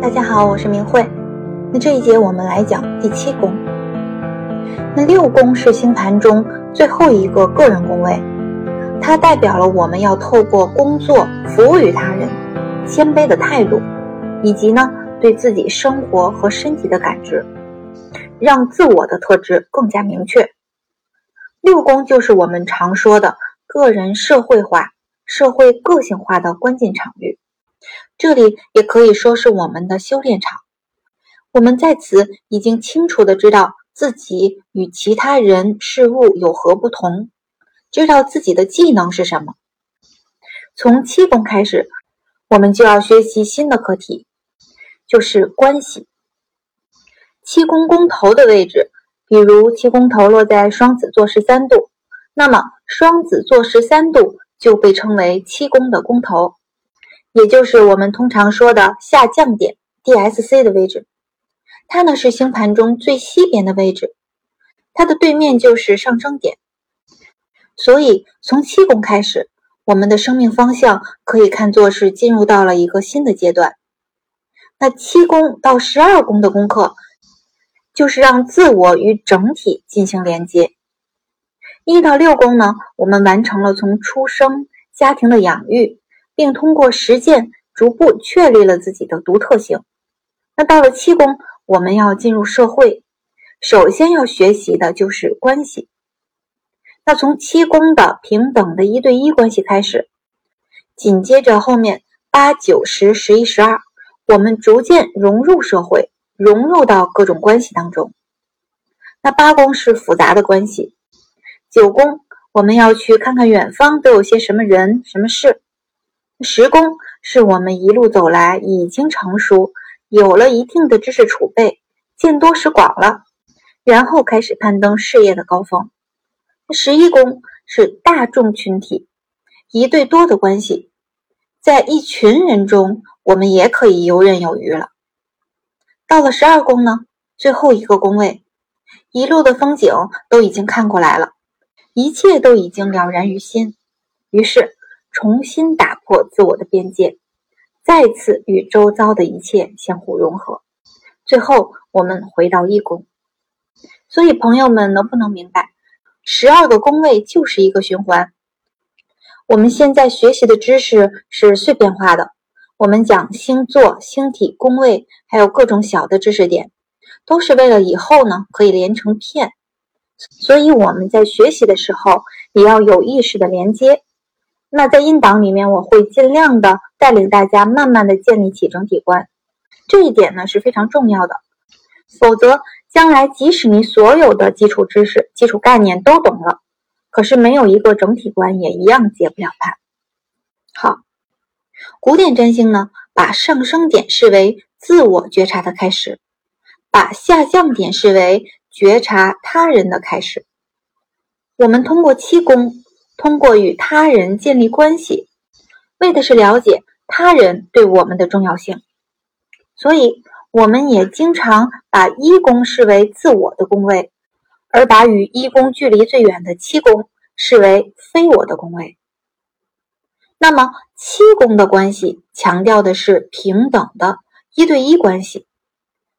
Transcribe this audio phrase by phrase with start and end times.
[0.00, 1.06] 大家好，我是明慧。
[1.70, 3.52] 那这一节我们来讲第七宫。
[4.96, 6.42] 那六宫是星盘中
[6.72, 8.18] 最后一个个人宫位，
[9.02, 12.26] 它代表了我们要透过工作服务于他人、
[12.86, 13.78] 谦卑的态度，
[14.42, 14.90] 以及呢
[15.20, 17.44] 对自己生活和身体的感知，
[18.38, 20.48] 让自我的特质更加明确。
[21.60, 23.36] 六宫就是我们常说的
[23.66, 24.92] 个人社会化、
[25.26, 27.38] 社会个性化的关键场域。
[28.18, 30.58] 这里也可以说是我们的修炼场。
[31.52, 37.30] 我们在此已经清楚的知道自己与其他人事物有何不同，
[37.90, 39.54] 知道自己的技能是什么。
[40.76, 41.88] 从七宫开始，
[42.48, 44.26] 我们就要学习新的课题，
[45.06, 46.06] 就是关系。
[47.42, 48.90] 七宫宫头的位置，
[49.26, 51.90] 比如七宫头落在双子座十三度，
[52.32, 56.54] 那么双子座十三度就被称为七宫的宫头。
[57.32, 61.06] 也就是我们通常说的下降点 DSC 的位置，
[61.86, 64.16] 它呢是星盘中最西边的位置，
[64.92, 66.58] 它的对面就是上升点。
[67.76, 69.48] 所以从七宫开始，
[69.84, 73.76] 我们的生命方向可以看作是进入到了一个新的阶段。
[74.78, 76.96] 那七宫到十二宫的功课，
[77.94, 80.72] 就是让自我与整体进行连接。
[81.84, 85.99] 一到六宫呢，我们完成了从出生、家庭的养育。
[86.40, 89.82] 并通过实践逐步确立了自己的独特性。
[90.56, 93.04] 那到了七宫，我们要进入社会，
[93.60, 95.90] 首先要学习的就是关系。
[97.04, 100.08] 那从七宫的平等的一对一关系开始，
[100.96, 103.78] 紧接着后面八九十十一十二，
[104.26, 108.14] 我们逐渐融入社会，融入到各种关系当中。
[109.20, 110.94] 那八宫是复杂的关系，
[111.70, 112.20] 九宫
[112.52, 115.60] 我们要去看看远方都有些什么人、什么事。
[116.42, 119.72] 十宫是我们一路走来已经成熟，
[120.08, 121.82] 有了一定的知识储备，
[122.16, 123.24] 见多识广了，
[123.84, 125.90] 然后开始攀登事业的高峰。
[126.72, 129.06] 十一宫是大众群体，
[129.70, 130.90] 一对多的关系，
[131.60, 134.88] 在一群人中，我们也可以游刃有余了。
[136.08, 137.00] 到了十二宫呢，
[137.36, 138.42] 最后一个宫位，
[139.12, 139.92] 一路的风景
[140.30, 141.32] 都已经看过来了，
[141.92, 143.76] 一切都已经了然于心，
[144.30, 144.78] 于是。
[145.12, 147.18] 重新打破自我的边界，
[147.84, 150.62] 再次与周遭的一切相互融合，
[151.24, 153.06] 最后我们回到一宫。
[154.08, 155.70] 所以，朋友们能不能明白，
[156.22, 158.32] 十二个宫位就是一个循环？
[159.46, 162.30] 我们现在学习的知识是碎片化的，
[162.76, 166.70] 我们讲星座、星体、宫位，还有各种小的知识点，
[167.26, 169.52] 都是为了以后呢可以连成片。
[170.18, 172.22] 所以我们在学习的时候，
[172.52, 174.02] 也要有意识的连接。
[174.72, 179.28] 那在音档里面，我会尽量的带领大家慢慢的建立起整体观，
[179.88, 181.40] 这一点呢是非常重要的。
[182.20, 186.60] 否则，将来即使你所有的基础知识、基础概念都懂了，
[187.10, 189.74] 可是没有一个整体观，也一样解不了盘。
[190.72, 190.98] 好，
[191.98, 196.20] 古典占星呢，把上升点视为自我觉察的开始，
[196.92, 200.46] 把下降点视为觉察他人的开始。
[201.56, 202.84] 我们通过七宫。
[203.20, 205.28] 通过与他人建立关系，
[205.98, 208.80] 为的是了解他人对我们的重要性，
[209.76, 214.10] 所以我们也经常把一宫视为自我的宫位，
[214.70, 218.96] 而把与一宫距离最远的七宫视为非我的宫位。
[220.38, 224.16] 那么七宫的关系强调的是平等的
[224.54, 225.46] 一对一关系，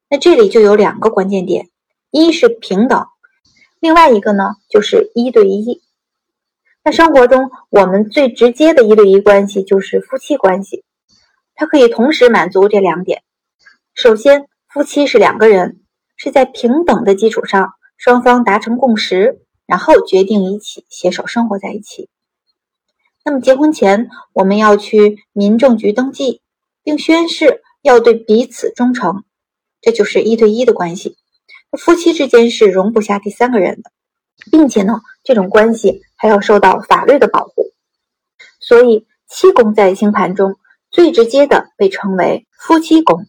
[0.07, 1.67] 那这里就有两个关键点：
[2.11, 3.07] 一是平等，
[3.79, 5.81] 另外一个呢就是一对一。
[6.83, 10.83] 在生活中，我们最直接的一对一关系就是夫妻关系，
[11.53, 13.21] 它可以同时满足这两点。
[13.93, 15.81] 首先，夫妻是两个人，
[16.17, 22.09] 是在平等的基础上，双方达成共识，然后决定一起携手生活在一起。
[23.23, 26.41] 那么，结婚前我们要去民政局登记，
[26.81, 29.23] 并宣誓要对彼此忠诚，
[29.81, 31.15] 这就是一对一的关系。
[31.77, 33.91] 夫妻之间是容不下第三个人的。
[34.49, 37.71] 并且呢，这种关系还要受到法律的保护，
[38.59, 40.55] 所以七宫在星盘中
[40.89, 43.27] 最直接的被称为夫妻宫。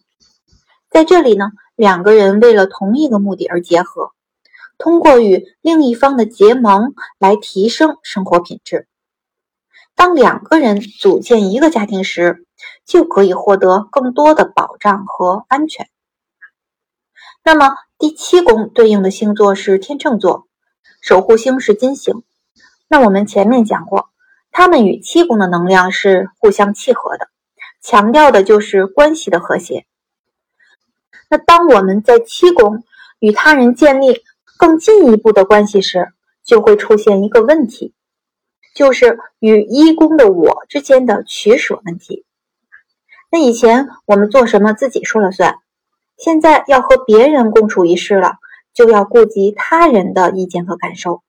[0.89, 4.11] 在这里呢，两个人为了同一个目的而结合，
[4.77, 8.87] 通过与另一方的结盟来提升生活品质。
[9.95, 12.45] 当两个人组建一个家庭时，
[12.85, 15.87] 就可以获得更多的保障和安全。
[17.43, 20.47] 那么第七宫对应的星座是天秤座。
[21.03, 22.23] 守护星是金星，
[22.87, 24.07] 那我们前面讲过，
[24.53, 27.27] 它们与七宫的能量是互相契合的，
[27.81, 29.85] 强调的就是关系的和谐。
[31.29, 32.85] 那当我们在七宫
[33.19, 34.21] 与他人建立
[34.57, 37.93] 更进一步的关系时，就会出现一个问题，
[38.73, 42.23] 就是与一宫的我之间的取舍问题。
[43.29, 45.57] 那以前我们做什么自己说了算，
[46.17, 48.37] 现在要和别人共处一室了，
[48.73, 51.21] 就要顾及他人的意见和感受。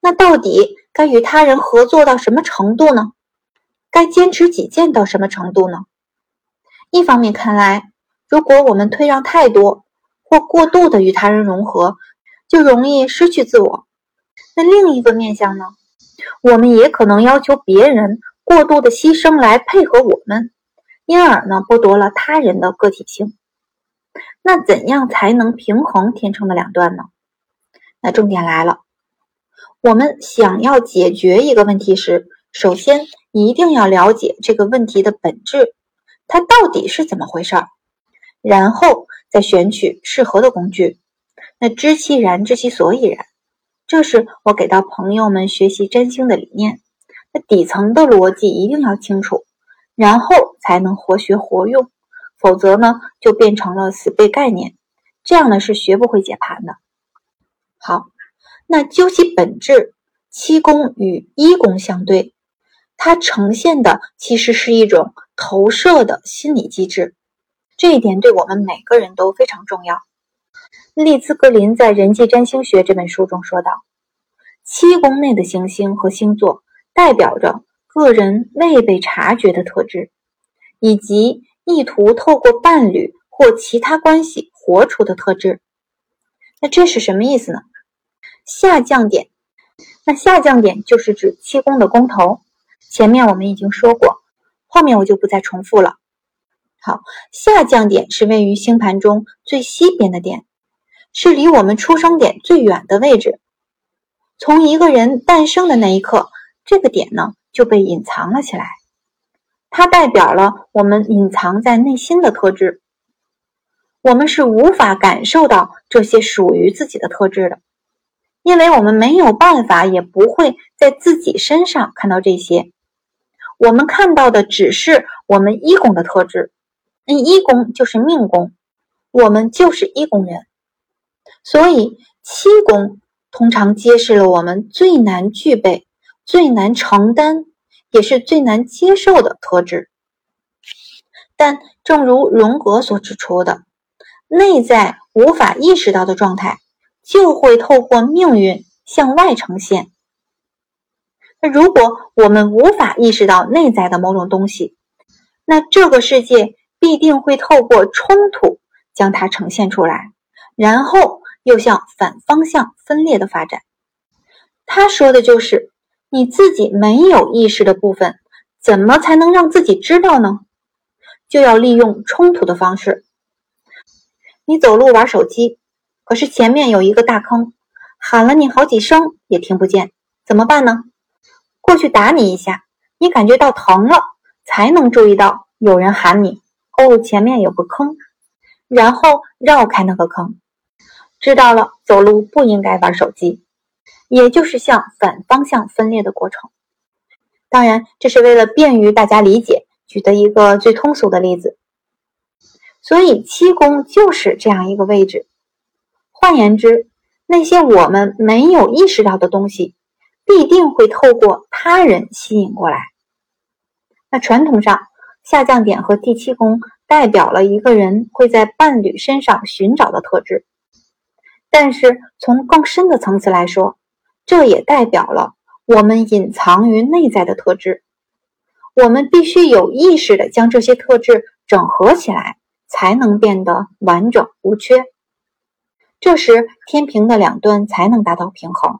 [0.00, 3.12] 那到底该与他人合作到什么程度呢？
[3.90, 5.80] 该坚持己见到什么程度呢？
[6.90, 7.90] 一方面看来，
[8.28, 9.84] 如果我们退让太多
[10.22, 11.96] 或过度的与他人融合，
[12.48, 13.86] 就容易失去自我。
[14.56, 15.66] 那另一个面向呢？
[16.42, 20.50] 我们也可能要求别人过度的牺牲来配合我们。
[21.06, 23.36] 因而呢，剥夺了他人的个体性。
[24.42, 27.04] 那怎样才能平衡天秤的两端呢？
[28.00, 28.80] 那重点来了，
[29.82, 35.74] 我们想要解决一个问题时，首先一定要了解这个问题的本质，
[36.26, 37.68] 它到底是怎么回事儿，
[38.40, 40.98] 然后再选取适合的工具。
[41.58, 43.26] 那知其然，知其所以然，
[43.86, 46.80] 这是我给到朋友们学习占星的理念。
[47.32, 49.44] 那底层的逻辑一定要清楚。
[49.96, 51.90] 然后才能活学活用，
[52.40, 54.74] 否则呢就变成了死背概念，
[55.22, 56.76] 这样呢是学不会解盘的。
[57.78, 58.06] 好，
[58.66, 59.94] 那究其本质，
[60.30, 62.34] 七宫与一宫相对，
[62.96, 67.14] 它呈现的其实是一种投射的心理机制，
[67.76, 69.98] 这一点对我们每个人都非常重要。
[70.94, 73.70] 利兹格林在《人际占星学》这本书中说道，
[74.64, 76.62] 七宫内的行星和星座
[76.94, 77.64] 代表着。
[77.92, 80.12] 个人未被察觉的特质，
[80.78, 81.42] 以及
[81.74, 85.60] 意图透过伴侣或其他关系活出的特质，
[86.60, 87.60] 那这是什么意思呢？
[88.44, 89.28] 下降点，
[90.04, 92.40] 那下降点就是指七宫的宫头。
[92.90, 94.18] 前面我们已经说过，
[94.66, 95.96] 后面我就不再重复了。
[96.80, 97.00] 好，
[97.32, 100.44] 下降点是位于星盘中最西边的点，
[101.12, 103.38] 是离我们出生点最远的位置。
[104.38, 106.30] 从一个人诞生的那一刻，
[106.64, 107.34] 这个点呢？
[107.52, 108.64] 就被隐藏了起来，
[109.70, 112.82] 它代表了我们隐藏在内心的特质。
[114.02, 117.60] 我们是无法感受到这些属于自己的特质的，
[118.42, 122.72] 因为我们没有办法，也不会在自己身上看到这些。
[123.58, 126.52] 我们看到的只是我们一宫的特质，
[127.06, 128.52] 那，一宫就是命宫，
[129.10, 130.46] 我们就是一宫人。
[131.44, 132.98] 所以七宫
[133.30, 135.86] 通常揭示了我们最难具备。
[136.26, 137.44] 最难承担，
[137.90, 139.90] 也是最难接受的特质。
[141.36, 143.62] 但正如荣格所指出的，
[144.28, 146.58] 内在无法意识到的状态，
[147.02, 149.90] 就会透过命运向外呈现。
[151.40, 154.76] 那如果我们无法意识到内在的某种东西，
[155.44, 158.60] 那这个世界必定会透过冲突
[158.94, 160.12] 将它呈现出来，
[160.54, 163.62] 然后又向反方向分裂的发展。
[164.66, 165.72] 他说的就是。
[166.12, 168.18] 你自己没有意识的部分，
[168.60, 170.40] 怎么才能让自己知道呢？
[171.28, 173.04] 就要利用冲突的方式。
[174.44, 175.60] 你走路玩手机，
[176.04, 177.52] 可是前面有一个大坑，
[177.96, 179.92] 喊了你好几声也听不见，
[180.26, 180.82] 怎么办呢？
[181.60, 182.64] 过去打你一下，
[182.98, 184.02] 你感觉到疼了，
[184.44, 186.40] 才能注意到有人喊你
[186.76, 187.96] 哦，前面有个坑，
[188.66, 190.40] 然后绕开那个坑，
[191.20, 193.44] 知道了走路不应该玩手机。
[194.10, 196.50] 也就是向反方向分裂的过程。
[197.48, 201.56] 当然，这是为了便于大家理解，举的一个最通俗的例子。
[202.82, 205.28] 所以，七宫就是这样一个位置。
[206.10, 206.88] 换言之，
[207.26, 209.76] 那些我们没有意识到的东西，
[210.24, 212.78] 必定会透过他人吸引过来。
[214.10, 214.80] 那传统上，
[215.22, 220.44] 下降点和第七宫代表了一个人会在伴侣身上寻找的特质。
[221.48, 223.76] 但是，从更深的层次来说，
[224.30, 225.34] 这也代表了
[225.66, 227.82] 我们隐藏于内在的特质，
[228.80, 232.36] 我们必须有意识的将这些特质整合起来，
[232.68, 234.84] 才能变得完整无缺。
[235.98, 238.78] 这时，天平的两端才能达到平衡。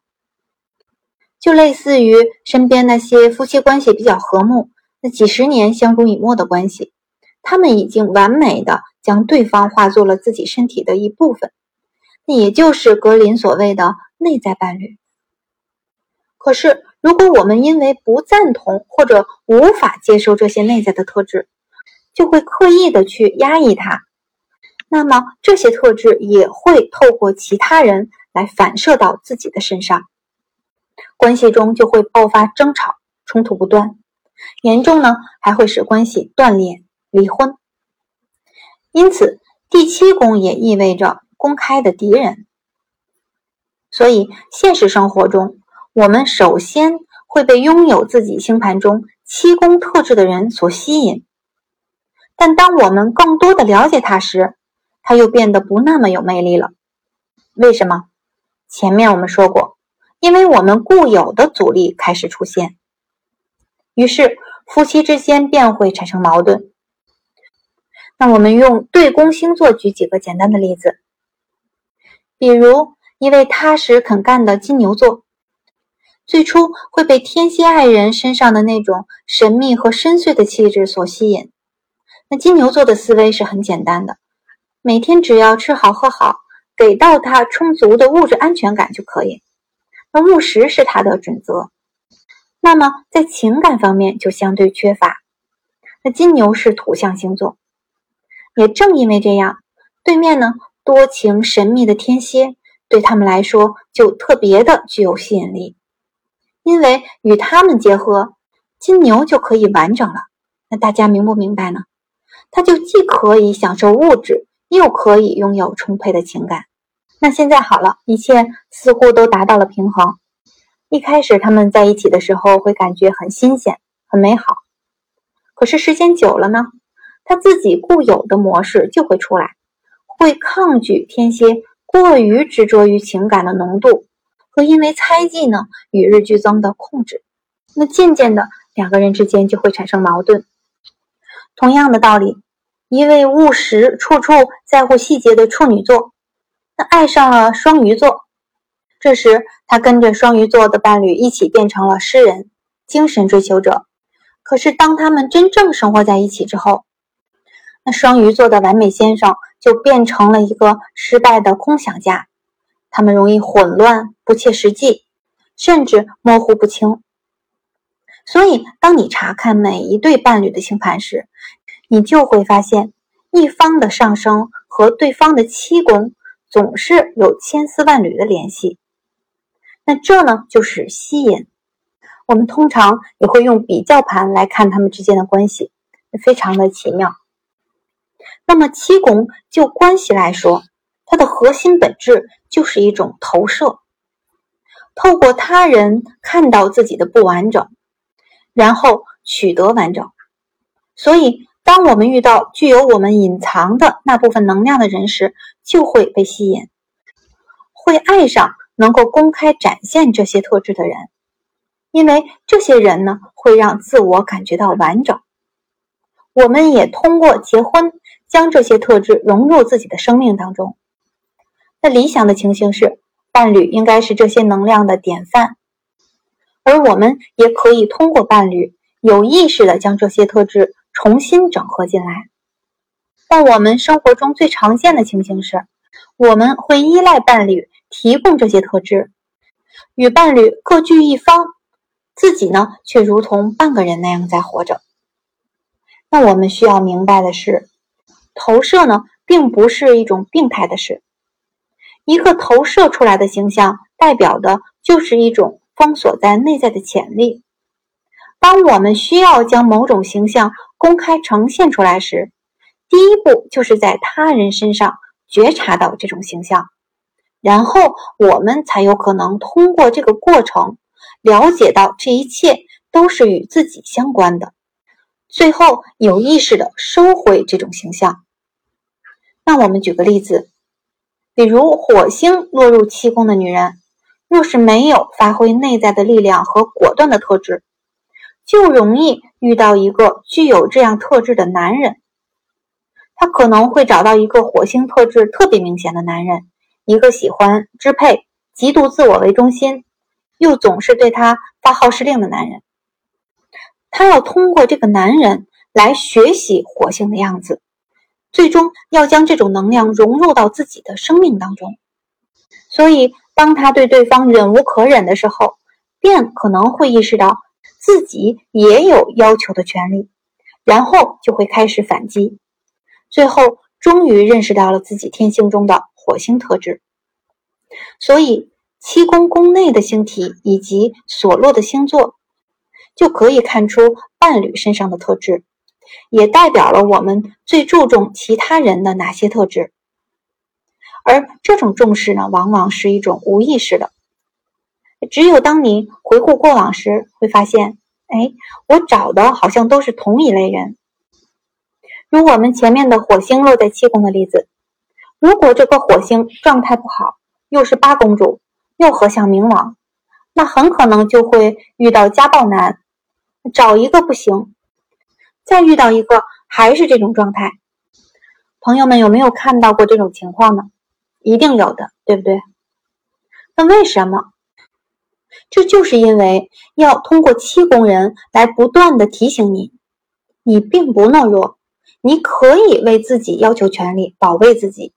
[1.40, 2.14] 就类似于
[2.44, 6.92] 身边那些夫妻关系比较和睦、那几十年相濡以沫的关系，
[7.42, 11.50] 他们已经完美的将对方化作了自己身体的一部分，
[12.24, 14.96] 那也就是格林所谓的内在伴侣。
[16.42, 21.48] 可是，如果我们因为不赞同或者无法接受这些内在的特质，
[22.14, 24.04] 就会刻意的去压抑它，
[24.88, 30.04] 那么这些特质也会透过其他人来反射到自己的身上，
[31.18, 32.94] 关系中就会爆发争吵，
[33.26, 33.96] 冲突不断，
[34.62, 37.54] 严重呢还会使关系断裂、离婚。
[38.92, 42.46] 因此，第七宫也意味着公开的敌人。
[43.90, 45.59] 所以，现实生活中，
[45.92, 46.92] 我们首先
[47.26, 51.24] 会被拥有自己星盘中七宫特质的人所吸引。
[52.36, 54.54] 但当我们更多的了解他时，
[55.02, 56.70] 他又变得不那么有魅力了。
[57.54, 58.04] 为什么？
[58.68, 59.76] 前面我们说过，
[60.20, 62.76] 因为我们固有的阻力开始出现，
[63.94, 66.70] 于是夫妻之间便会产生矛盾。
[68.16, 71.00] 那我们用对宫星座举几个简单的例子，
[72.38, 75.24] 比如一位踏实肯干的金牛座，
[76.30, 81.50] 最初会被天蝎爱人身上的那种神秘和深邃的气质所吸引。
[82.28, 84.16] 那金牛座的思维是很简单的，
[84.80, 86.36] 每天只要吃好喝好，
[86.76, 89.42] 给到他充足的物质安全感就可以。
[90.12, 91.72] 那务实是他的准则。
[92.60, 95.16] 那么在情感方面就相对缺乏。
[96.04, 97.56] 那金牛是土象星座，
[98.54, 99.56] 也正因为这样，
[100.04, 100.52] 对面呢
[100.84, 102.54] 多情神秘的天蝎
[102.88, 105.74] 对他们来说就特别的具有吸引力，
[106.62, 108.34] 因为与他们结合，
[108.78, 110.20] 金牛就可以完整了。
[110.68, 111.80] 那大家明不明白呢？
[112.50, 116.64] 他就既可以享受物质，又可以拥有充沛的情感。
[117.20, 120.16] 那现在好了，一切似乎都达到了平衡。
[120.88, 124.56] 一开始他们在一起的时候会感觉很新鲜、很美好，
[125.54, 126.64] 可是时间久了呢，
[127.24, 129.54] 他自己固有的模式就会出来，
[130.06, 134.06] 会抗拒天蝎过于执着于情感的浓度，
[134.50, 137.22] 和因为猜忌呢与日俱增的控制。
[137.74, 140.44] 那渐渐的，两个人之间就会产生矛盾。
[141.56, 142.36] 同样的道理，
[142.88, 144.32] 一位务实、处处
[144.66, 146.12] 在乎细节的处女座，
[146.76, 148.24] 那爱上了双鱼座。
[148.98, 152.50] 这时，他跟着双鱼座的伴侣一起变成了诗人、
[152.86, 153.86] 精神追求者。
[154.42, 156.84] 可是，当他们真正生活在一起之后，
[157.84, 162.26] 那双鱼座的完美先生就变成了一个失败的空想家。
[162.90, 165.02] 他们容易混乱、不切实际，
[165.56, 167.02] 甚至模糊不清。
[168.24, 171.26] 所以，当你查看每一对伴侣的星盘时，
[171.88, 172.92] 你就会发现，
[173.32, 176.14] 一方的上升和对方的七宫
[176.48, 178.78] 总是有千丝万缕的联系。
[179.84, 181.48] 那这呢，就是吸引。
[182.28, 185.72] 我们通常也会用比较盘来看他们之间的关系，
[186.22, 187.16] 非常的奇妙。
[188.46, 190.62] 那么七宫就关系来说，
[191.04, 193.80] 它的核心本质就是一种投射，
[195.02, 197.68] 透过他人看到自己的不完整。
[198.52, 200.10] 然后取得完整。
[200.96, 206.68] 所以，当我们遇到具有我们隐藏的那部分能量的人时，就会被吸引，
[207.72, 210.96] 会爱上能够公开展现这些特质的人，
[211.92, 215.20] 因为这些人呢，会让自我感觉到完整。
[216.32, 217.92] 我们也通过结婚
[218.28, 220.76] 将这些特质融入自己的生命当中。
[221.80, 223.00] 那理想的情形是，
[223.32, 225.56] 伴侣应该是这些能量的典范。
[226.62, 232.28] 而我们也可以通过伴侣有意识的将这些特质重新整合进来。
[233.28, 235.64] 但我们生活中最常见的情形是，
[236.16, 239.10] 我们会依赖伴侣提供这些特质，
[239.94, 241.46] 与伴侣各据一方，
[242.14, 244.80] 自己呢却如同半个人那样在活着。
[246.10, 247.68] 那我们需要明白的是，
[248.34, 251.02] 投射呢并不是一种病态的事，
[252.04, 255.58] 一个投射出来的形象代表的就是一种。
[255.76, 257.42] 封锁在内在的潜力。
[258.38, 262.32] 当我们需要将某种形象公开呈现出来时，
[262.90, 266.66] 第一步就是在他人身上觉察到这种形象，
[267.40, 270.76] 然后我们才有可能通过这个过程
[271.22, 272.58] 了解到这一切
[272.92, 274.52] 都是与自己相关的，
[275.30, 278.22] 最后有意识的收回这种形象。
[279.46, 280.50] 那我们举个例子，
[281.40, 283.80] 比如火星落入七宫的女人。
[284.28, 287.62] 若是没有发挥内在的力量和果断的特质，
[288.44, 291.96] 就容易遇到一个具有这样特质的男人。
[293.14, 296.42] 他可能会找到一个火星特质特别明显的男人，
[296.84, 299.86] 一个喜欢支配、极度自我为中心，
[300.36, 302.60] 又总是对他发号施令的男人。
[303.90, 307.62] 他要通过这个男人来学习火星的样子，
[308.32, 311.78] 最终要将这种能量融入到自己的生命当中。
[312.68, 313.14] 所以。
[313.32, 315.56] 当他对对方忍无可忍的时候，
[315.98, 317.38] 便可能会意识到
[317.78, 320.10] 自己也有要求的权利，
[320.62, 322.38] 然后就会开始反击，
[323.08, 326.82] 最后终于认识到了自己天性中的火星特质。
[327.98, 332.16] 所以，七宫宫内的星体以及所落的星座，
[332.94, 335.44] 就可以看出伴侣身上的特质，
[336.10, 339.72] 也代表了我们最注重其他人的哪些特质。
[341.04, 343.90] 而这种重视呢，往往是一种无意识的。
[345.10, 348.32] 只有当你回顾过往时，会发现，哎，
[348.68, 350.76] 我找的好像都是同一类人。
[352.10, 354.48] 如我们前面的火星落在七宫的例子，
[355.18, 357.16] 如果这个火星状态不好，
[357.48, 358.40] 又是八公主，
[358.76, 359.76] 又合相冥王，
[360.34, 362.80] 那很可能就会遇到家暴男，
[363.54, 364.54] 找一个不行，
[365.50, 367.50] 再遇到一个还是这种状态。
[368.60, 370.62] 朋友们有没有看到过这种情况呢？
[371.22, 372.40] 一定有的，对不对？
[373.56, 374.26] 那为什么？
[375.50, 379.72] 这就是因为要通过七宫人来不断的提醒你，
[380.44, 381.58] 你并不懦弱，
[382.00, 384.92] 你可以为自己要求权利，保卫自己，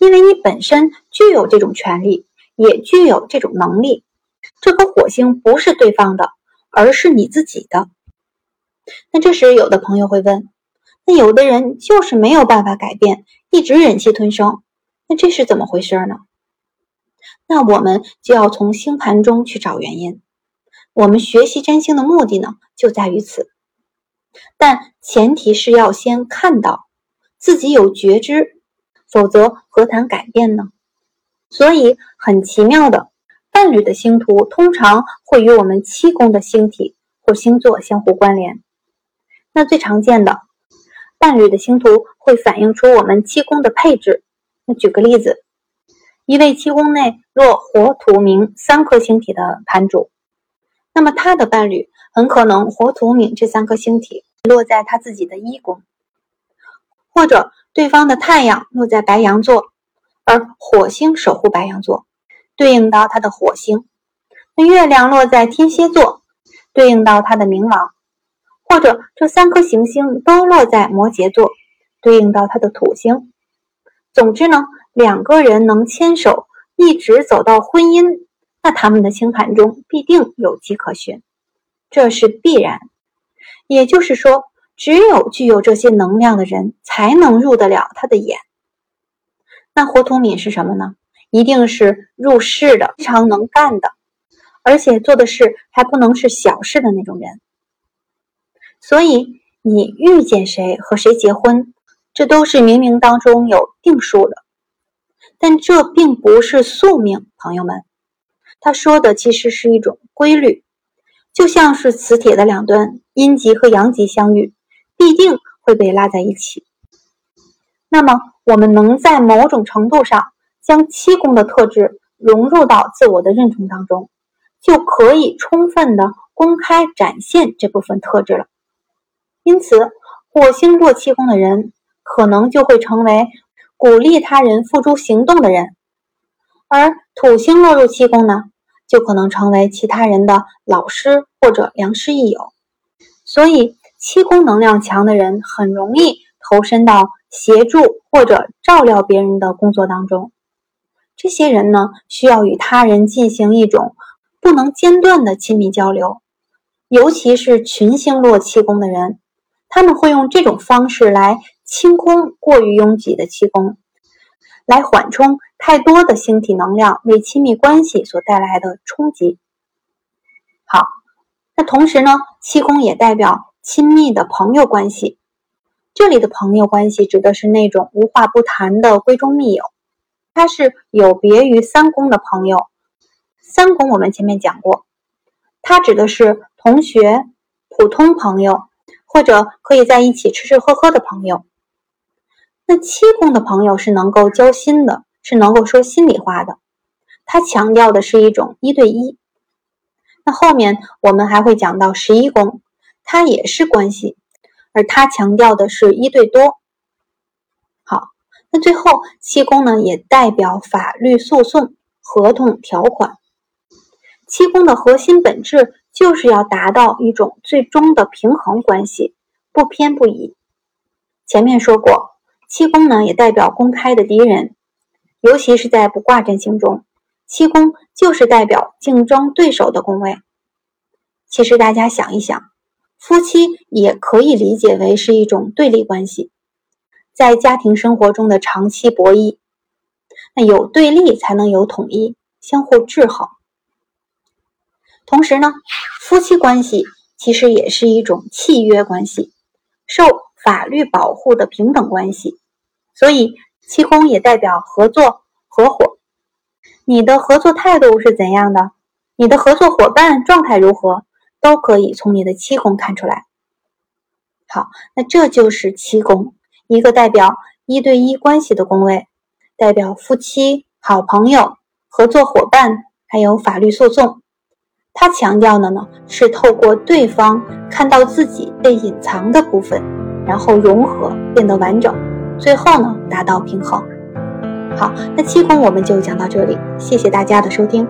[0.00, 4.02] 因为你本身具有这种权利，也具有这种能力。
[4.60, 6.30] 这颗火星不是对方的，
[6.72, 7.88] 而是你自己的。
[9.12, 10.48] 那这时，有的朋友会问：
[11.06, 14.62] 那有的人就是没有办法改变，一直忍气吞声。
[15.06, 16.16] 那这是怎么回事呢？
[17.46, 20.22] 那我们就要从星盘中去找原因。
[20.94, 23.50] 我们学习占星的目的呢，就在于此。
[24.56, 26.86] 但前提是要先看到
[27.38, 28.56] 自己有觉知，
[29.08, 30.70] 否则何谈改变呢？
[31.50, 33.10] 所以很奇妙的，
[33.52, 38.63] 伴侣的星图通常会与我们七宫的星体或星座相互关联。
[39.56, 40.40] 那最常见的，
[41.16, 44.24] 伴侣的星图会反映出我们七宫的配置。
[44.66, 45.44] 那举个例子，
[46.26, 50.10] 一位七宫内若火、土、冥三颗星体的盘主，
[50.92, 55.82] 那么他的伴侣很可能火、土、冥这三颗星体落在他自己的一宫，
[57.08, 59.66] 或者对方的太阳落在白羊座，
[60.24, 62.06] 而火星守护白羊座，
[62.56, 63.84] 对应到他的火星；
[64.56, 66.22] 那月亮落在天蝎座，
[66.72, 67.93] 对应到他的冥王，
[68.74, 71.52] 或者这三颗行星都落在摩羯座，
[72.02, 73.32] 对应到他的土星。
[74.12, 78.26] 总之呢，两个人能牵手一直走到婚姻，
[78.64, 81.22] 那他们的星盘中必定有迹可循，
[81.88, 82.80] 这是必然。
[83.68, 88.40] 也就是说，只有具有这些能量的人，才能入得了他的眼。
[89.72, 90.96] 那火土敏是什么呢？
[91.30, 93.92] 一定是入世的，非常能干的，
[94.64, 97.40] 而且做的事还不能是小事的那种人。
[98.86, 101.72] 所以，你遇见谁和谁结婚？
[102.12, 104.36] 这都是冥冥当中有定数的，
[105.38, 107.82] 但这并不是宿命，朋友们。
[108.60, 110.64] 他说的其实是一种规律，
[111.32, 114.52] 就像是磁铁的两端，阴极和阳极相遇，
[114.98, 116.66] 必定会被拉在一起。
[117.88, 120.26] 那么，我们能在某种程度上
[120.62, 124.10] 将七宫的特质融入到自我的认同当中，
[124.60, 128.46] 就可以充分的公开展现这部分特质了。
[129.44, 129.92] 因此，
[130.28, 131.72] 火星落七宫的人。
[132.06, 133.28] 可能就会成为
[133.78, 135.74] 鼓励他人付诸行动的人，
[136.68, 138.44] 而土星落入七宫呢，
[138.86, 142.52] 就可能成为其他人的老师或者良师益友。
[143.24, 147.80] 所以，七宫能量强的人很容易投身到协助
[148.10, 150.30] 或者照料别人的工作当中。
[151.16, 153.96] 这些人呢，需要与他人进行一种
[154.42, 156.20] 不能间断的亲密交流，
[156.88, 159.18] 尤其是群星落七宫的人，
[159.74, 161.40] 他们会用这种方式来。
[161.66, 163.78] 清空过于拥挤的气宫，
[164.66, 169.38] 来缓冲太多的星体能量为亲密关系所带来的冲击。
[170.66, 170.86] 好，
[171.56, 175.18] 那同时呢，七宫也代表亲密的朋友关系。
[175.94, 179.64] 这里的朋友关系指的是那种无话不谈的闺中密友，
[180.34, 182.66] 它是有别于三宫的朋友。
[183.40, 184.84] 三宫我们前面讲过，
[185.62, 187.24] 它指的是同学、
[187.70, 188.64] 普通朋友，
[189.14, 191.46] 或者可以在一起吃吃喝喝的朋友。
[192.66, 196.58] 那七宫的朋友是能够交心的，是能够说心里话的。
[197.24, 199.16] 他强调的是一种一对一。
[200.24, 202.60] 那后面我们还会讲到十一宫，
[203.04, 204.16] 它也是关系，
[204.72, 206.58] 而它强调的是一对多。
[207.84, 208.08] 好，
[208.50, 213.16] 那最后七宫呢，也代表法律诉讼、合同条款。
[214.26, 219.14] 七宫的核心本质就是要达到一种最终的平衡关系，
[219.52, 220.34] 不偏不倚。
[221.26, 222.10] 前面说过。
[222.46, 224.54] 七宫呢，也代表公开的敌人，
[225.20, 226.84] 尤其是在不卦阵型中，
[227.26, 230.18] 七宫就是代表竞争对手的宫位。
[231.28, 232.40] 其实大家想一想，
[232.96, 236.30] 夫妻也可以理解为是一种对立关系，
[237.12, 239.38] 在家庭生活中的长期博弈，
[240.36, 243.28] 那有对立才能有统一，相互制衡。
[245.06, 245.52] 同时呢，
[246.00, 246.84] 夫妻关系
[247.16, 249.32] 其实也是一种契约关系，
[249.86, 250.04] 受
[250.42, 252.38] 法律保护的平等关系。
[252.94, 253.34] 所以
[253.66, 255.98] 七宫也代表合作、合伙。
[256.84, 258.72] 你的合作态度是怎样的？
[259.16, 261.04] 你的合作伙伴状态如何？
[261.40, 263.26] 都可以从你的七宫看出来。
[264.48, 266.34] 好，那这就是七宫，
[266.66, 267.36] 一个代表
[267.66, 269.06] 一对一关系的宫位，
[269.56, 274.22] 代表夫妻、好朋友、合作伙伴，还有法律诉讼。
[274.96, 279.82] 他强调的呢，是透过对方看到自己被隐藏的部分，
[280.24, 281.92] 然后融合变得完整，
[282.38, 283.82] 最后呢达到平衡。
[284.76, 287.86] 好，那七宫我们就讲到这里，谢谢大家的收听。